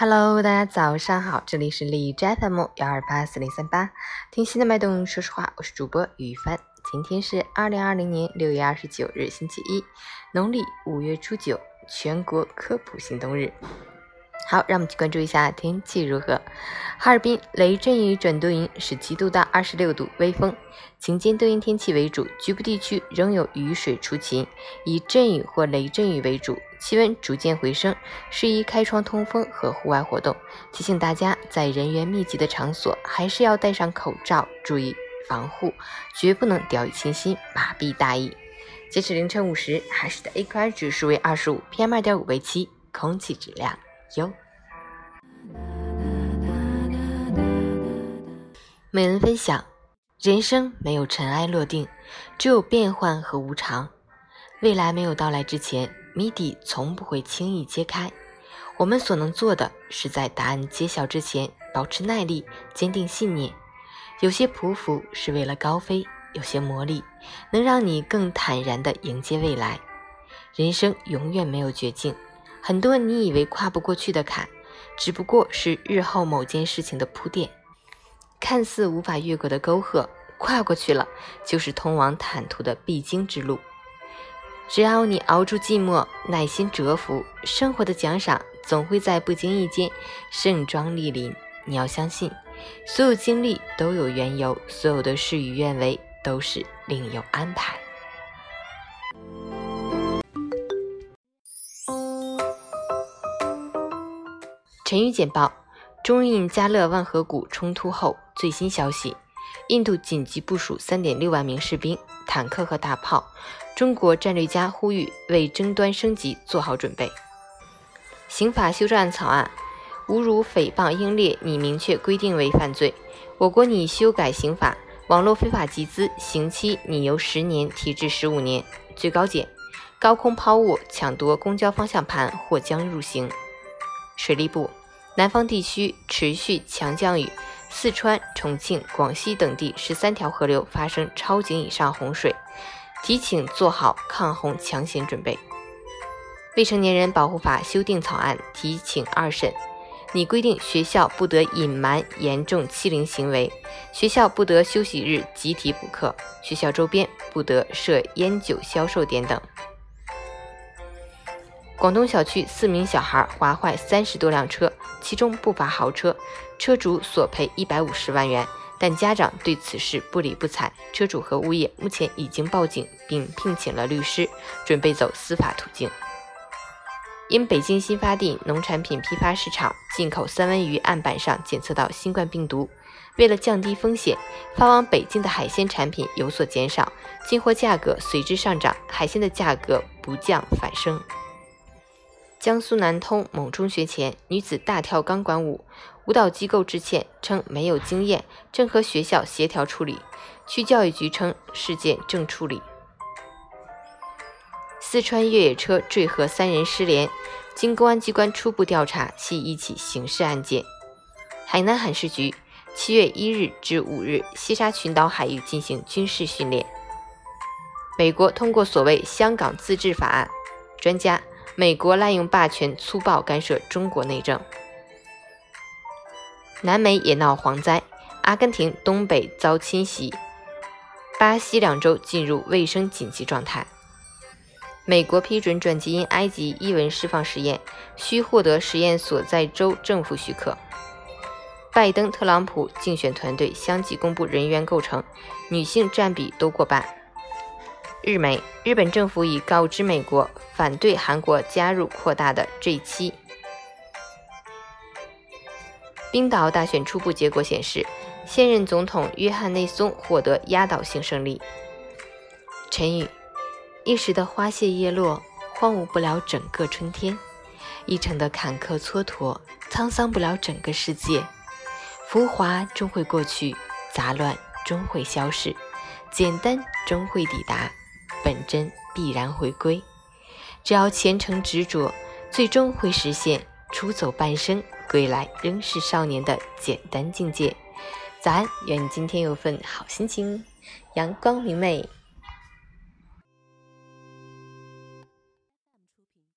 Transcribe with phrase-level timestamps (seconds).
[0.00, 3.90] Hello，大家早上好，这里是荔枝 FM 幺二八四零三八，
[4.30, 6.56] 听心的脉动，说实话，我是主播于帆。
[6.92, 9.82] 今天是二零二零年六月二十九日，星期一，
[10.32, 11.58] 农历五月初九，
[11.88, 13.52] 全国科普行动日。
[14.48, 16.40] 好，让我们去关注一下天气如何。
[16.96, 20.54] 哈尔滨雷阵雨转多云，十七度到二十六度，微风，
[21.00, 24.46] 晴间多云天气为主，局部地区仍有雨水出勤，
[24.84, 27.94] 以阵雨或雷阵雨为主，气温逐渐回升，
[28.30, 30.34] 适宜开窗通风和户外活动。
[30.72, 34.94] 提醒大家，在人员密集的场所，还是要戴上口罩，注意
[35.28, 35.72] 防护，
[36.14, 38.36] 绝不能掉以轻心，麻痹大意。
[38.90, 43.78] 截止凌晨五时，海市的 AQI 指数为二十五，PM 二点五为七，空气质量。
[44.16, 44.32] 优，
[48.90, 49.62] 美文分享：
[50.18, 51.86] 人生没有尘埃落定，
[52.38, 53.90] 只有变幻和无常。
[54.62, 58.10] 未来没有到来之前，谜底从不会轻易揭开。
[58.76, 62.44] 我们所能做的是在答案揭晓之前，保持耐力，
[62.74, 63.54] 坚定信念。
[64.18, 67.04] 有些匍匐是为了高飞，有些磨砺
[67.52, 69.78] 能让你更坦然地迎接未来。
[70.56, 72.12] 人生永远没有绝境。
[72.60, 74.48] 很多你以为跨不过去的坎，
[74.98, 77.48] 只不过是日后某件事情的铺垫。
[78.40, 81.06] 看似无法越过的沟壑，跨过去了，
[81.46, 83.60] 就是通往坦途的必经之路。
[84.68, 89.90] 只要你熬住寂寞，耐心蛰伏，生活的奖赏总会在不经意间
[90.30, 91.34] 盛装莅临。
[91.64, 92.30] 你要相信，
[92.86, 97.78] 所有经历都有缘由，所有的事与愿违都是另有安排。
[104.84, 105.50] 晨语简报：
[106.04, 109.16] 中印加勒万河谷冲突后最新消息，
[109.66, 113.32] 印度紧急部署三点六万名士兵、坦克和大炮。
[113.76, 117.10] 中国战略家呼吁为争端升级做好准备。
[118.28, 119.50] 刑法修正案草案：
[120.08, 122.94] 侮辱、诽谤、英烈拟明确规定为犯罪。
[123.36, 124.76] 我国拟修改刑法，
[125.08, 128.64] 网络非法集资刑期拟由十年提至十五年，
[128.96, 129.48] 最高检。
[129.98, 133.30] 高空抛物、抢夺公交方向盘或将入刑。
[134.16, 134.70] 水利部。
[135.16, 137.28] 南方地区持续强降雨，
[137.70, 142.34] 四川、重庆、广西等地十三条河流发生超警以上洪水，
[143.04, 145.38] 提请做好抗洪抢险准备。
[146.56, 149.52] 未成年人保护法修订草案提请二审，
[150.12, 153.52] 拟规定学校不得隐瞒严重欺凌行为，
[153.92, 156.12] 学校不得休息日集体补课，
[156.42, 159.40] 学校周边不得设烟酒销售点等。
[161.78, 166.14] 广东小区四名小孩划坏三十多辆车，其中不乏豪车，
[166.58, 168.44] 车主索赔一百五十万元，
[168.80, 170.72] 但家长对此事不理不睬。
[170.92, 174.28] 车主和物业目前已经报警，并聘请了律师，
[174.66, 175.88] 准备走司法途径。
[177.28, 182.68] 因北京新发地农产品批发市场进口三文鱼案板上检测到新冠病毒，
[183.18, 184.18] 为了降低风险，
[184.56, 186.90] 发往北京的海鲜产品有所减少，
[187.28, 191.00] 进货价格随之上涨，海鲜的价格不降反升。
[192.40, 195.64] 江苏南通某中学前女子大跳钢管舞，
[196.04, 199.98] 舞蹈机构致歉称没有经验，正和学校协调处理。
[200.46, 202.62] 区教育局称事件正处理。
[204.80, 207.10] 四川越野车坠河三人失联，
[207.56, 210.64] 经公安机关初步调查，系一起刑事案件。
[211.44, 212.32] 海南海事局
[212.74, 216.64] 七月一日至五日西沙群岛海域进行军事训练。
[217.98, 220.30] 美国通过所谓“香港自治法案”，
[220.80, 221.20] 专家。
[221.60, 224.40] 美国滥用霸权，粗暴干涉中国内政。
[226.60, 227.82] 南美也闹蝗灾，
[228.22, 230.14] 阿根廷东北遭侵袭，
[231.18, 233.66] 巴西两州进入卫生紧急状态。
[234.84, 237.58] 美国批准转基因埃及伊蚊释放实验，
[237.96, 240.56] 需获得实验所在州政府许可。
[241.72, 245.02] 拜登、特朗普竞选团队相继公布人员构成，
[245.48, 247.07] 女性占比都过半。
[248.00, 253.12] 日媒，日本政府已告知美国反对韩国加入扩大的 G7。
[256.12, 257.84] 冰岛大选初步结果显示，
[258.24, 261.42] 现任总统约翰内松获得压倒性胜利。
[262.70, 263.08] 陈宇：
[263.84, 265.20] 一时的花谢叶落，
[265.54, 267.18] 荒芜不了整个春天；
[267.84, 269.38] 一程的坎坷蹉跎，
[269.70, 271.22] 沧桑不了整个世界。
[272.06, 273.54] 浮华终会过去，
[273.92, 275.54] 杂乱终会消逝，
[276.12, 277.70] 简单终会抵达。
[278.28, 279.82] 本真必然回归，
[280.62, 281.90] 只要虔诚执着，
[282.30, 283.40] 最终会实现
[283.72, 287.56] 出走半生，归来仍是少年的简单境界。
[288.20, 290.44] 早安，愿你今天有份好心情，
[290.94, 291.88] 阳光明媚。